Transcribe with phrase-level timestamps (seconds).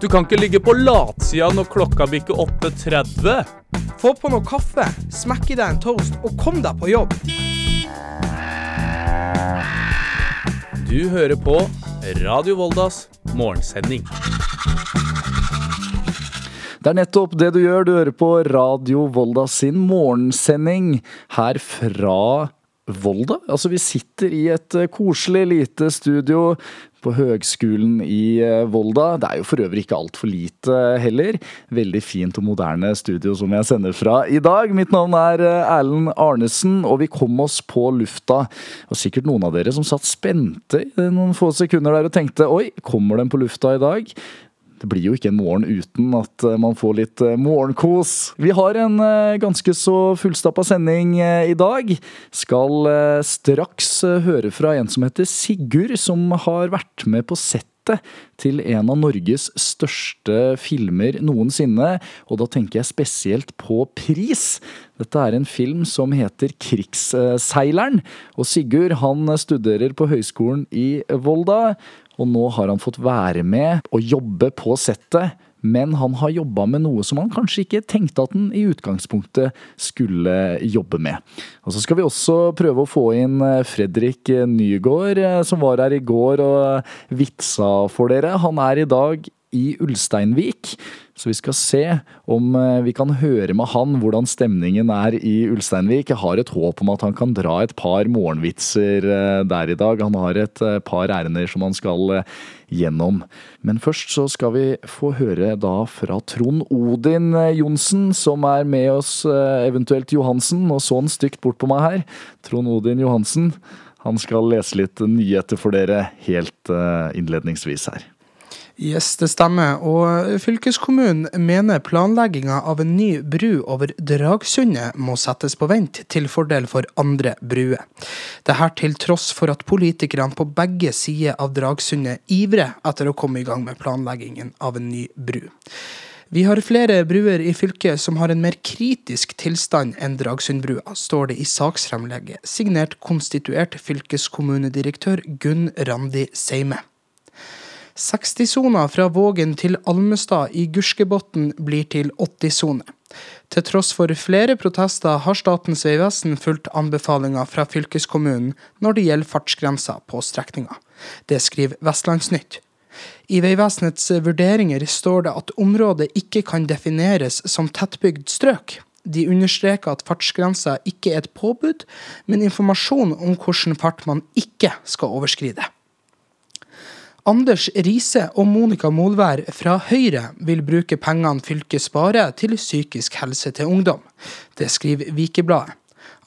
[0.00, 3.48] Du kan ikke ligge på latsida når klokka bikker 8.30.
[3.98, 7.16] Få på noe kaffe, smekk i deg en toast og kom deg på jobb.
[10.86, 11.56] Du hører på
[12.22, 14.06] Radio Voldas morgensending.
[16.78, 17.82] Det er nettopp det du gjør.
[17.82, 21.00] Du hører på Radio Volda sin morgensending
[21.34, 22.22] her fra
[22.88, 23.38] Volda.
[23.48, 26.54] Altså, vi sitter i et eh, koselig lite studio
[27.04, 29.10] på Høgskolen i eh, Volda.
[29.20, 31.38] Det er jo for øvrig ikke altfor lite heller.
[31.74, 34.74] Veldig fint og moderne studio som jeg sender fra i dag.
[34.76, 38.44] Mitt navn er eh, Erlend Arnesen, og vi kom oss på lufta.
[38.90, 42.50] Og sikkert noen av dere som satt spente i noen få sekunder der og tenkte
[42.50, 44.12] oi, kommer den på lufta i dag?
[44.78, 48.34] Det blir jo ikke en morgen uten at eh, man får litt eh, morgenkos.
[48.38, 51.90] Vi har en eh, ganske så fullstappa sending i dag.
[52.34, 52.90] Skal
[53.26, 53.90] straks
[54.26, 57.74] høre fra en som heter Sigurd, som har vært med på settet
[58.38, 61.94] til en av Norges største filmer noensinne.
[62.28, 64.58] Og da tenker jeg spesielt på pris.
[65.00, 68.02] Dette er en film som heter Krigsseileren.
[68.36, 71.78] Og Sigurd han studerer på Høgskolen i Volda.
[72.18, 75.38] Og nå har han fått være med og jobbe på settet.
[75.58, 79.56] Men han har jobba med noe som han kanskje ikke tenkte at han i utgangspunktet
[79.80, 81.18] skulle jobbe med.
[81.66, 85.82] Og Så skal vi også prøve å få inn eh, Fredrik Nygård, eh, som var
[85.82, 88.36] her i går og vitsa for dere.
[88.38, 90.74] Han er i dag i Ulsteinvik.
[91.18, 91.82] Så vi skal se
[92.30, 96.12] om eh, vi kan høre med han hvordan stemningen er i Ulsteinvik.
[96.12, 99.76] Jeg har et håp om at han kan dra et par morgenvitser eh, der i
[99.78, 100.04] dag.
[100.04, 102.20] Han har et eh, par ærender som han skal
[102.70, 103.22] gjennom.
[103.66, 108.90] Men først så skal vi få høre da fra Trond Odin Johnsen, som er med
[108.98, 110.66] oss, eventuelt Johansen.
[110.68, 112.04] Nå så han stygt bort på meg her.
[112.46, 113.50] Trond Odin Johansen.
[114.04, 116.76] Han skal lese litt nyheter for dere helt
[117.16, 118.06] innledningsvis her.
[118.78, 119.80] Yes, det stemmer.
[119.82, 126.28] Og fylkeskommunen mener planlegginga av en ny bru over Dragsundet må settes på vent til
[126.30, 127.82] fordel for andre bruer.
[128.46, 133.42] Dette til tross for at politikerne på begge sider av Dragsundet ivrer etter å komme
[133.42, 135.48] i gang med planleggingen av en ny bru.
[136.30, 141.32] Vi har flere bruer i fylket som har en mer kritisk tilstand enn Dragsundbrua, står
[141.32, 146.84] det i saksfremlegget, signert konstituert fylkeskommunedirektør Gunn Randi Seime.
[147.98, 152.86] 60-sona fra Vågen til Almestad i Gurskebotn blir til 80-sone.
[153.50, 158.52] Til tross for flere protester har Statens vegvesen fulgt anbefalinga fra fylkeskommunen
[158.84, 160.76] når det gjelder fartsgrensa på strekninga.
[161.26, 162.60] Det skriver Vestlandsnytt.
[163.30, 168.78] I Vegvesenets vurderinger står det at området ikke kan defineres som tettbygd strøk.
[169.08, 171.82] De understreker at fartsgrensa ikke er et påbud,
[172.26, 175.66] men informasjon om hvilken fart man ikke skal overskride.
[177.28, 183.50] Anders Riise og Monica Molvær fra Høyre vil bruke pengene fylket sparer til psykisk helse
[183.52, 184.00] til ungdom.
[184.56, 185.74] Det skriver Vikebladet.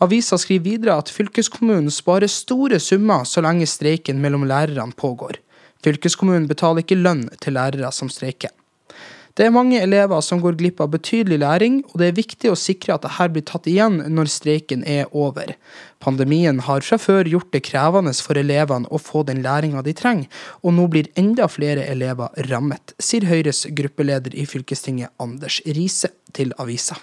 [0.01, 5.39] Avisa skriver videre at fylkeskommunen sparer store summer så lenge streiken mellom lærerne pågår.
[5.81, 8.53] Fylkeskommunen betaler ikke lønn til lærere som streiker.
[9.37, 12.57] Det er mange elever som går glipp av betydelig læring, og det er viktig å
[12.59, 15.53] sikre at dette blir tatt igjen når streiken er over.
[16.03, 20.27] Pandemien har fra før gjort det krevende for elevene å få den læringa de trenger,
[20.65, 26.51] og nå blir enda flere elever rammet, sier Høyres gruppeleder i fylkestinget Anders Riise til
[26.59, 26.99] avisa.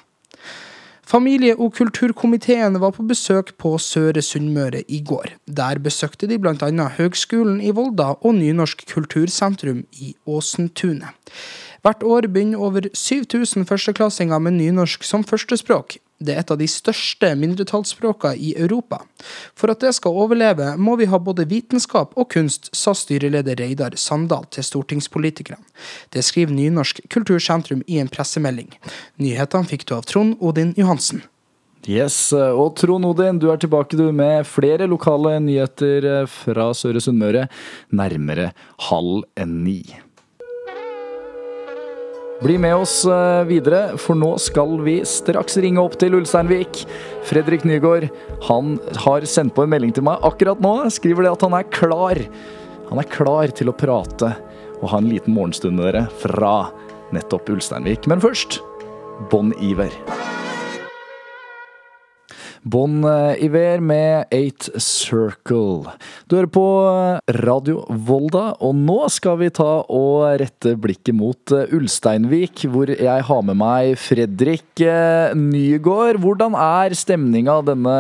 [1.09, 5.31] Familie- og kulturkomiteen var på besøk på Søre Sunnmøre i går.
[5.49, 6.69] Der besøkte de bl.a.
[6.99, 11.09] Høgskolen i Volda og Nynorsk kultursentrum i Åsentunet.
[11.81, 15.97] Hvert år begynner over 7000 førsteklassinger med nynorsk som førstespråk.
[16.19, 19.05] Det er et av de største mindretallsspråkene i Europa.
[19.55, 23.95] For at det skal overleve, må vi ha både vitenskap og kunst, sa styreleder Reidar
[23.95, 25.63] Sandal til stortingspolitikerne.
[26.11, 28.73] Det skriver Nynorsk kultursentrum i en pressemelding.
[29.23, 31.23] Nyhetene fikk du av Trond Odin Johansen.
[31.87, 37.47] Yes, og Trond Odin, du er tilbake du med flere lokale nyheter fra Søre Sunnmøre
[37.95, 38.51] nærmere
[38.91, 39.81] halv ni.
[42.39, 46.85] Bli med oss eh, videre, for nå skal vi straks ringe opp til Ulsteinvik.
[47.27, 48.07] Fredrik Nygaard
[48.47, 50.77] han har sendt på en melding til meg akkurat nå.
[50.95, 52.21] Skriver det at han er klar.
[52.93, 54.31] Han er klar til å prate
[54.79, 56.69] og ha en liten morgenstund med dere fra
[57.11, 58.07] nettopp Ulsteinvik.
[58.07, 58.61] Men først
[59.33, 59.91] Bon Iver.
[62.69, 63.01] Bon
[63.41, 65.95] Iver med Eight Circle.
[66.29, 66.65] Du hører på
[67.39, 73.47] Radio Volda, og nå skal vi ta og rette blikket mot Ulsteinvik, hvor jeg har
[73.49, 74.85] med meg Fredrik
[75.39, 76.21] Nygård.
[76.21, 77.97] Hvordan er stemninga denne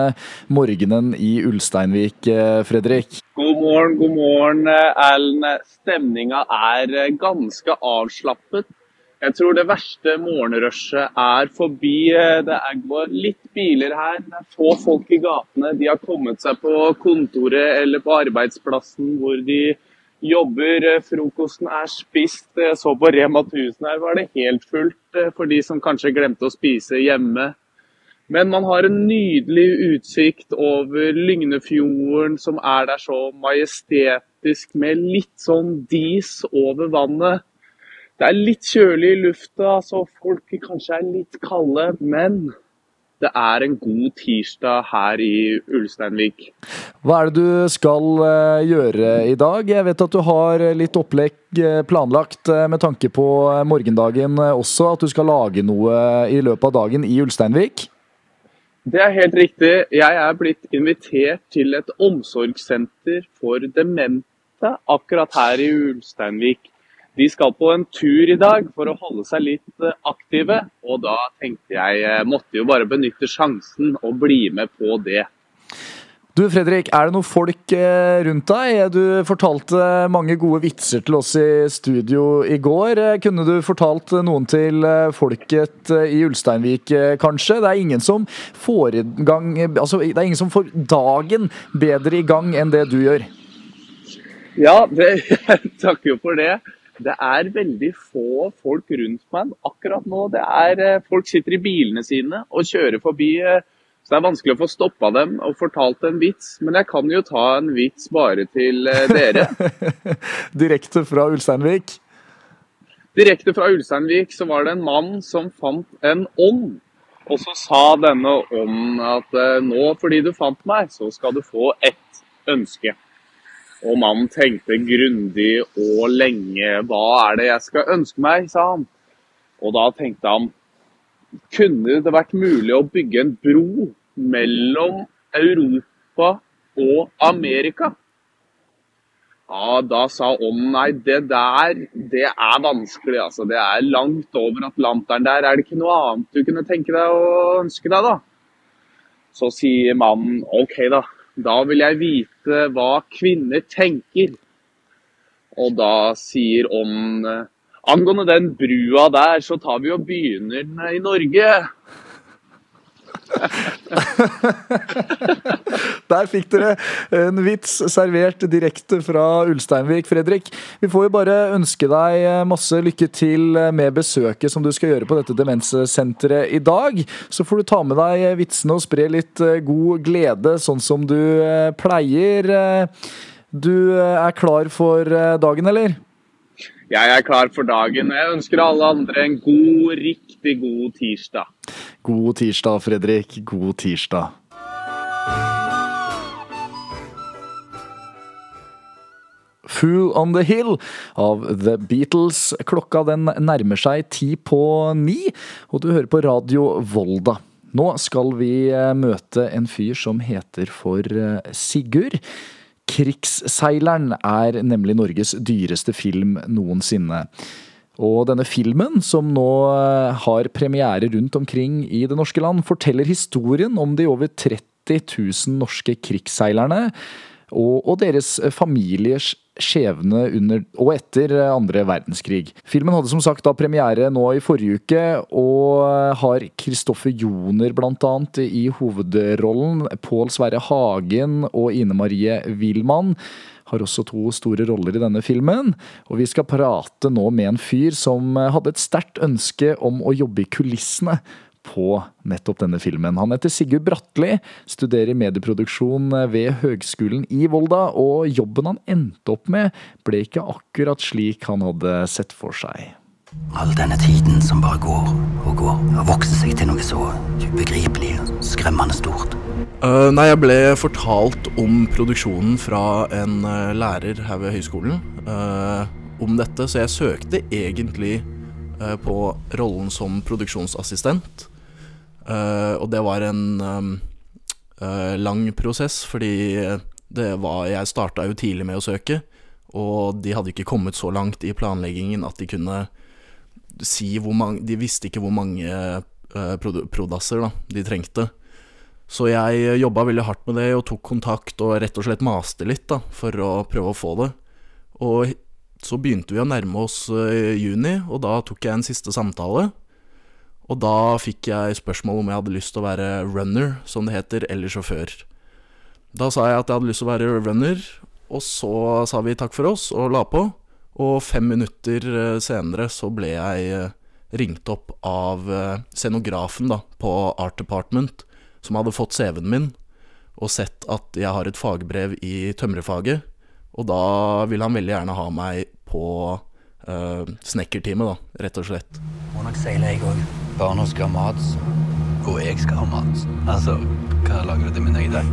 [0.52, 2.28] morgenen i Ulsteinvik,
[2.68, 3.22] Fredrik?
[3.38, 5.64] God morgen, god morgen, Erlend.
[5.78, 6.44] Stemninga
[6.74, 8.68] er ganske avslappet.
[9.18, 12.10] Jeg tror det verste morgenrushet er forbi.
[12.46, 14.20] Det er litt biler her.
[14.22, 15.74] Det er få folk i gatene.
[15.80, 19.74] De har kommet seg på kontoret eller på arbeidsplassen hvor de
[20.22, 20.86] jobber.
[21.02, 22.50] Frokosten er spist.
[22.56, 26.14] Jeg så på Rema 1000 her var det helt fullt eh, for de som kanskje
[26.14, 27.52] glemte å spise hjemme.
[28.28, 35.32] Men man har en nydelig utsikt over Lygnefjorden, som er der så majestetisk, med litt
[35.40, 37.42] sånn dis over vannet.
[38.18, 41.92] Det er litt kjølig i lufta, så folk kanskje er litt kalde.
[42.02, 42.48] Men
[43.22, 46.48] det er en god tirsdag her i Ulsteinvik.
[47.06, 49.70] Hva er det du skal eh, gjøre i dag?
[49.70, 53.26] Jeg vet at du har litt opplegg eh, planlagt eh, med tanke på
[53.70, 54.92] morgendagen også.
[54.96, 57.86] At du skal lage noe i løpet av dagen i Ulsteinvik?
[58.88, 59.72] Det er helt riktig.
[59.94, 66.70] Jeg er blitt invitert til et omsorgssenter for demente akkurat her i Ulsteinvik.
[67.18, 71.02] De skal på en tur i dag for å holde seg litt eh, aktive, og
[71.02, 75.24] da tenkte jeg eh, måtte jo bare benytte sjansen og bli med på det.
[76.38, 78.92] Du Fredrik, er det noen folk eh, rundt deg?
[78.94, 79.80] Du fortalte
[80.14, 83.02] mange gode vitser til oss i studio i går.
[83.24, 84.86] Kunne du fortalt noen til
[85.18, 87.58] folket i Ulsteinvik, kanskje?
[87.64, 92.26] Det er ingen som får, gang, altså, det er ingen som får dagen bedre i
[92.30, 93.26] gang enn det du gjør.
[94.58, 95.16] Ja, det,
[95.50, 96.60] jeg takker jo for det.
[97.04, 100.26] Det er veldig få folk rundt meg akkurat nå.
[100.32, 103.30] Det er, eh, folk sitter i bilene sine og kjører forbi.
[103.40, 103.60] Eh,
[104.02, 106.58] så det er vanskelig å få stoppa dem og fortalt en vits.
[106.60, 109.48] Men jeg kan jo ta en vits bare til eh, dere.
[110.64, 111.98] Direkte fra Ulsteinvik?
[113.18, 116.78] Direkte fra Ulsteinvik så var det en mann som fant en ånd.
[117.28, 121.74] Og så sa denne ånden at nå fordi du fant meg, så skal du få
[121.84, 122.94] ett ønske.
[123.86, 126.70] Og mannen tenkte grundig og lenge.
[126.88, 128.88] Hva er det jeg skal ønske meg, sa han.
[129.62, 130.50] Og da tenkte han
[131.54, 133.88] kunne det vært mulig å bygge en bro
[134.18, 135.02] mellom
[135.36, 136.38] Europa
[136.78, 137.92] og Amerika?
[139.48, 141.74] Ja, Da sa ånden nei, det der
[142.12, 143.20] det er vanskelig.
[143.22, 143.46] altså.
[143.48, 145.44] Det er langt over Atlanteren der.
[145.44, 148.18] Er det ikke noe annet du kunne tenke deg å ønske deg, da?
[149.32, 151.02] Så sier mannen OK, da.
[151.38, 154.34] Da vil jeg vite hva kvinner tenker.
[155.58, 157.24] Og da sier om
[157.88, 161.52] Angående den brua der, så tar vi og begynner den i Norge.
[166.08, 166.76] Der fikk dere
[167.14, 170.48] en vits servert direkte fra Ulsteinvik, Fredrik.
[170.82, 175.08] Vi får jo bare ønske deg masse lykke til med besøket som du skal gjøre
[175.08, 177.02] på dette demenssenteret i dag.
[177.28, 181.20] Så får du ta med deg vitsene og spre litt god glede, sånn som du
[181.80, 182.44] pleier.
[183.52, 185.04] Du er klar for
[185.40, 185.96] dagen, eller?
[186.88, 188.10] Jeg er klar for dagen.
[188.16, 191.57] Jeg ønsker alle andre en god, riktig god tirsdag.
[192.06, 193.40] God tirsdag, Fredrik.
[193.48, 194.34] God tirsdag.
[199.78, 200.78] Fool on the Hill
[201.14, 202.54] av The Beatles.
[202.66, 204.60] Klokka den nærmer seg ti på
[204.98, 205.28] ni,
[205.70, 207.38] og du hører på Radio Volda.
[207.76, 212.16] Nå skal vi eh, møte en fyr som heter for eh, Sigurd.
[212.88, 217.26] Krigsseileren er nemlig Norges dyreste film noensinne.
[217.98, 223.08] Og denne filmen, som nå eh, har premiere rundt omkring i det norske land, forteller
[223.08, 226.88] historien om de over 30 000 norske krigsseilerne
[227.50, 232.52] og, og deres familiers skjebne under og etter andre verdenskrig.
[232.68, 238.42] Filmen hadde som sagt da premiere nå i forrige uke, og har Kristoffer Joner annet
[238.44, 239.86] i hovedrollen.
[240.04, 243.16] Pål Sverre Hagen og Ine Marie Wilman
[243.68, 245.74] har også to store roller i denne filmen.
[246.08, 250.14] Og vi skal prate nå med en fyr som hadde et sterkt ønske om å
[250.16, 251.18] jobbe i kulissene
[251.68, 251.98] på
[252.28, 253.20] nettopp denne filmen.
[253.20, 259.52] Han heter Sigurd Bratli, studerer medieproduksjon ved Høgskolen i Volda, og jobben han endte opp
[259.52, 259.76] med,
[260.08, 262.94] ble ikke akkurat slik han hadde sett for seg.
[263.60, 265.08] All denne tiden som bare går
[265.44, 267.10] og går, har vokst seg til noe så
[267.42, 269.36] ubegripelig og skremmende stort.
[269.82, 274.96] Uh, nei, jeg ble fortalt om produksjonen fra en uh, lærer her ved høyskolen
[275.28, 275.84] uh,
[276.24, 278.22] om dette, så jeg søkte egentlig
[279.02, 279.14] på
[279.58, 281.48] rollen som produksjonsassistent.
[282.28, 283.92] Uh, og det var en um,
[284.80, 286.60] eh, lang prosess, fordi
[287.08, 289.22] det var Jeg starta jo tidlig med å søke,
[289.72, 292.82] og de hadde ikke kommet så langt i planleggingen at de kunne
[293.84, 296.54] si hvor mange De visste ikke hvor mange eh,
[296.92, 298.28] prodasser da, de trengte.
[299.08, 302.66] Så jeg jobba veldig hardt med det og tok kontakt og rett og slett maste
[302.68, 304.32] litt da, for å prøve å få det.
[305.00, 305.32] Og
[305.80, 309.70] så begynte vi å nærme oss eh, juni, og da tok jeg en siste samtale.
[310.68, 314.16] Og da fikk jeg spørsmål om jeg hadde lyst til å være runner, som det
[314.16, 315.14] heter, eller sjåfør.
[316.18, 317.84] Da sa jeg at jeg hadde lyst til å være runner,
[318.28, 318.72] og så
[319.08, 320.48] sa vi takk for oss og la på.
[320.98, 323.92] Og fem minutter eh, senere så ble jeg eh,
[324.36, 328.26] ringt opp av eh, scenografen da, på Art Department,
[328.60, 329.70] som hadde fått CV-en min
[330.38, 333.24] og sett at jeg har et fagbrev i tømrerfaget.
[333.78, 336.04] Og da ville han veldig gjerne ha meg på
[336.38, 339.02] uh, snekkerteamet, da, rett og slett.
[339.34, 340.47] Må nok seile, jeg òg.
[340.58, 341.42] Barna skal ha mat,
[342.26, 343.20] og jeg skal ha mat.
[343.46, 343.76] Altså,
[344.24, 345.26] hva lager du til middag i dag?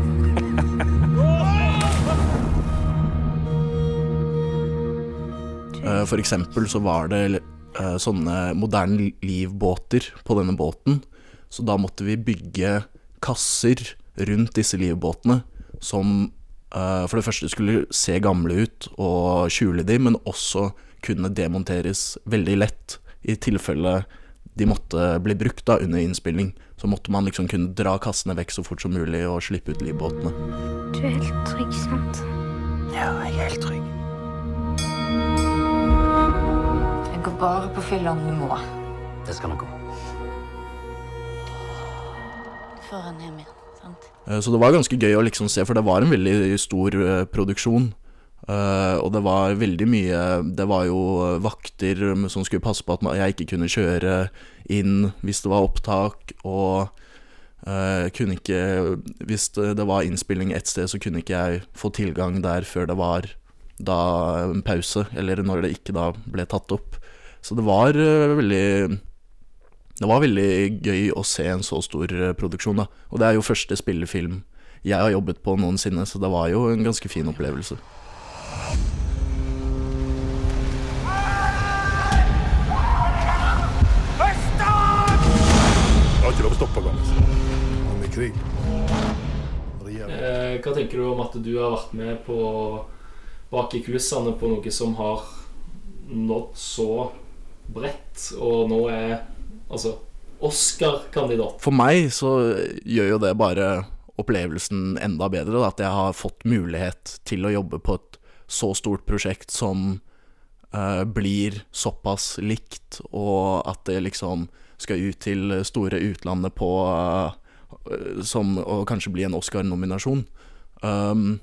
[5.81, 10.99] Eh, For eksempel så var det eh, sånne moderne livbåter på denne båten,
[11.49, 12.83] så da måtte vi bygge
[13.25, 13.81] kasser
[14.29, 15.39] rundt disse livbåtene
[15.81, 16.27] som
[16.69, 20.67] eh, for det første skulle se gamle ut og skjule de, men også
[21.01, 24.03] kunne demonteres veldig lett i tilfelle
[24.53, 26.53] de måtte bli brukt da under innspilling.
[26.77, 29.81] Så måtte man liksom kunne dra kassene vekk så fort som mulig og slippe ut
[29.81, 30.31] livbåtene.
[30.95, 32.21] Du er helt trygg, sant?
[32.95, 33.83] Ja, jeg er helt trygg.
[37.11, 38.51] Jeg går bare på fylla om du må.
[39.25, 39.69] Det skal nok gå.
[42.75, 44.09] Du får han hjem igjen, sant?
[44.27, 46.95] Eh, Så det var ganske gøy å liksom se, for det var en veldig stor
[47.01, 47.93] eh, produksjon.
[48.45, 50.17] Eh, og det var veldig mye
[50.53, 50.99] Det var jo
[51.41, 51.97] vakter
[52.29, 54.27] som skulle passe på at jeg ikke kunne kjøre
[54.69, 56.91] inn hvis det var opptak, og
[57.65, 62.41] uh, kunne ikke Hvis det, var innspilling et sted, så kunne ikke jeg få tilgang
[62.41, 63.29] der før det var
[63.77, 63.97] da
[64.45, 66.95] en pause, eller når det ikke da ble tatt opp.
[67.45, 69.01] Så det var uh, veldig
[69.95, 72.89] det var veldig gøy å se en så stor produksjon, da.
[73.13, 74.41] Og det er jo første spillefilm
[74.85, 77.77] jeg har jobbet på noensinne, så det var jo en ganske fin opplevelse.
[86.15, 86.99] Jeg har ikke lov å stoppe gang.
[87.91, 88.37] Om det krig.
[90.05, 92.37] Eh, hva tenker du om at du har vært med på
[93.51, 95.21] bak i kulissene på noe som har
[96.09, 97.11] nådd så
[97.75, 99.15] bredt, og nå er
[99.69, 99.95] altså
[100.45, 101.61] Oscar-kandidat?
[101.63, 102.35] For meg så
[102.81, 103.69] gjør jo det bare
[104.21, 108.14] opplevelsen enda bedre, da, at jeg har fått mulighet til å jobbe på et
[108.47, 109.99] så stort prosjekt som
[110.75, 114.47] uh, blir såpass likt, og at det liksom
[114.81, 117.33] skal ut til store utlandet på uh,
[118.23, 120.23] Som å kanskje bli en Oscar-nominasjon.
[120.81, 121.37] Um,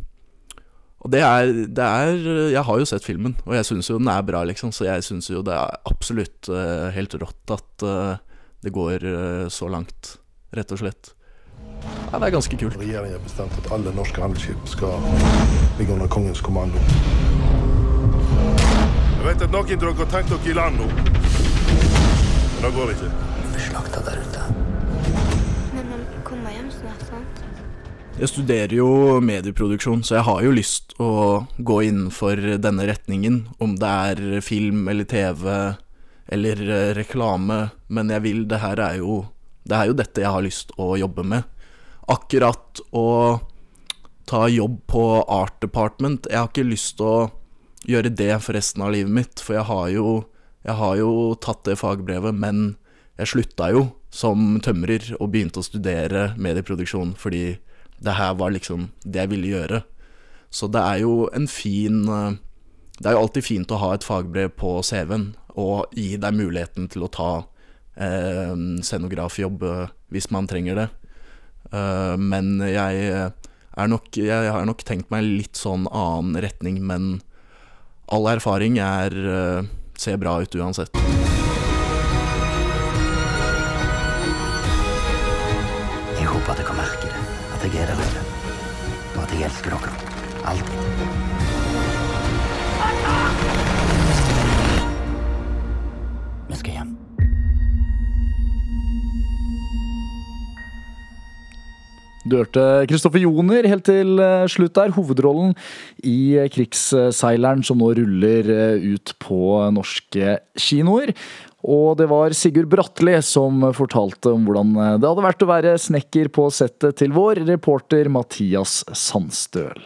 [1.03, 2.13] og det er, det er
[2.55, 5.07] Jeg har jo sett filmen, og jeg syns jo den er bra, liksom, så jeg
[5.07, 8.15] syns jo det er absolutt uh, helt rått at uh,
[8.63, 10.17] det går uh, så langt,
[10.55, 11.13] rett og slett.
[12.13, 12.77] Ja, det er ganske kult.
[12.81, 14.99] Regjeringen har bestemt at alle norske handelsskip skal
[15.79, 16.83] ligge under kongens kommando.
[19.17, 20.89] Jeg vet at noen av dere har tenkt dere i land nå.
[20.91, 23.09] Men det går ikke.
[23.39, 24.45] Vi blir slakta der ute.
[25.73, 27.43] Men han kommer hjem snart, sant?
[28.19, 28.89] Jeg studerer jo
[29.25, 31.13] medieproduksjon, så jeg har jo lyst å
[31.57, 33.47] gå innenfor denne retningen.
[33.57, 35.49] Om det er film eller TV
[36.33, 37.71] eller eh, reklame.
[37.89, 39.25] Men jeg vil Det her er jo
[39.65, 41.49] Det er jo dette jeg har lyst å jobbe med.
[42.13, 43.07] Akkurat å
[44.29, 47.31] ta jobb på Art Department Jeg har ikke lyst til å
[47.89, 50.11] gjøre det for resten av livet mitt, for jeg har jo,
[50.63, 51.11] jeg har jo
[51.43, 52.77] tatt det fagbrevet, men
[53.19, 57.57] jeg slutta jo som tømrer og begynte å studere medieproduksjon fordi
[58.03, 59.83] det her var liksom det jeg ville gjøre.
[60.53, 62.39] Så det er jo en fin eh,
[62.99, 66.91] Det er jo alltid fint å ha et fagbrev på CV-en og gi deg muligheten
[66.93, 67.31] til å ta
[67.97, 68.53] eh,
[68.85, 70.89] scenografjobb eh, hvis man trenger det.
[71.73, 73.07] Eh, men jeg
[73.73, 77.23] er nok Jeg har nok tenkt meg litt sånn annen retning, men
[78.13, 80.93] all erfaring er eh, ser bra ut uansett.
[86.19, 87.27] Jeg håper at dere merker det.
[87.57, 88.25] At jeg er der ute.
[89.15, 90.01] Og at jeg elsker dere.
[90.53, 91.32] Alltid.
[102.33, 104.95] Du hørte Kristoffer Joner helt til eh, slutt der.
[104.97, 105.51] Hovedrollen
[106.01, 111.13] i krigsseileren som nå ruller eh, ut på norske kinoer.
[111.61, 115.77] Og det var Sigurd Bratli som fortalte om hvordan eh, det hadde vært å være
[115.77, 119.85] snekker på settet til vår reporter Mathias Sandstøl.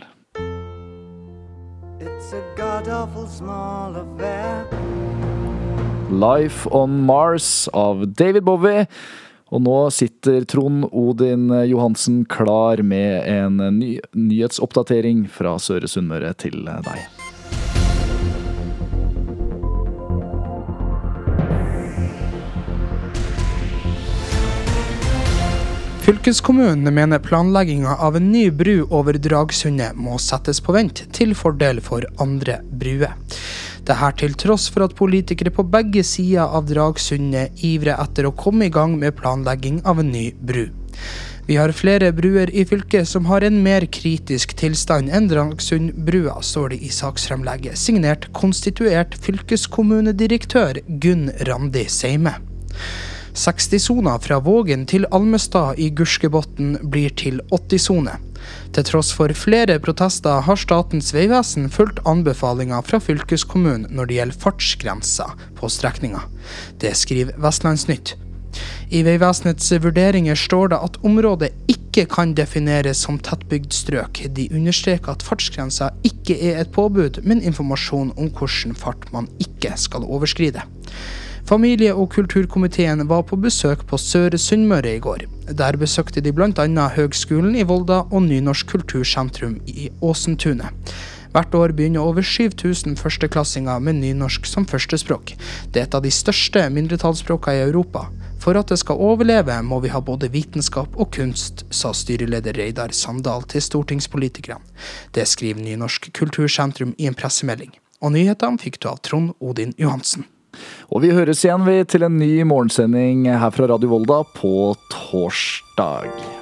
[6.14, 8.86] Life on Mars av David Bowie.
[9.54, 16.66] Og nå sitter Trond Odin Johansen klar med en ny nyhetsoppdatering fra Søre Sunnmøre til
[16.66, 17.15] deg.
[26.06, 31.80] Fylkeskommunen mener planlegginga av en ny bru over Dragsundet må settes på vent, til fordel
[31.82, 33.16] for andre bruer.
[33.88, 38.68] Dette til tross for at politikere på begge sider av Dragsundet ivrer etter å komme
[38.68, 40.68] i gang med planlegging av en ny bru.
[41.48, 46.76] Vi har flere bruer i fylket som har en mer kritisk tilstand enn Dragsundbrua, står
[46.76, 52.36] det i saksfremlegget, signert konstituert fylkeskommunedirektør Gunn Randi Seime.
[53.36, 58.14] 60-sona fra Vågen til Almestad i Gurskebotn blir til 80-sone.
[58.72, 64.40] Til tross for flere protester har Statens vegvesen fulgt anbefalinga fra fylkeskommunen når det gjelder
[64.44, 65.26] fartsgrensa
[65.58, 66.22] på strekninga.
[66.80, 68.14] Det skriver Vestlandsnytt.
[68.88, 74.22] I Vegvesenets vurderinger står det at området ikke kan defineres som tettbygd strøk.
[74.32, 79.76] De understreker at fartsgrensa ikke er et påbud, men informasjon om hvilken fart man ikke
[79.80, 80.64] skal overskride.
[81.46, 85.28] Familie- og kulturkomiteen var på besøk på Søre Sunnmøre i går.
[85.54, 86.88] Der besøkte de bl.a.
[86.96, 90.74] Høgskolen i Volda og Nynorsk kultursentrum i Åsentunet.
[91.30, 95.36] Hvert år begynner over 7000 førsteklassinger med nynorsk som førstespråk.
[95.70, 98.08] Det er et av de største mindretallsspråkene i Europa.
[98.42, 102.90] For at det skal overleve, må vi ha både vitenskap og kunst, sa styreleder Reidar
[102.90, 104.64] Sandal til stortingspolitikerne.
[105.14, 107.70] Det skriver Nynorsk kultursentrum i en pressemelding.
[108.02, 110.26] Og nyhetene fikk du av Trond Odin Johansen.
[110.92, 116.35] Og vi høres igjen vi til en ny morgensending her fra Radio Volda på torsdag.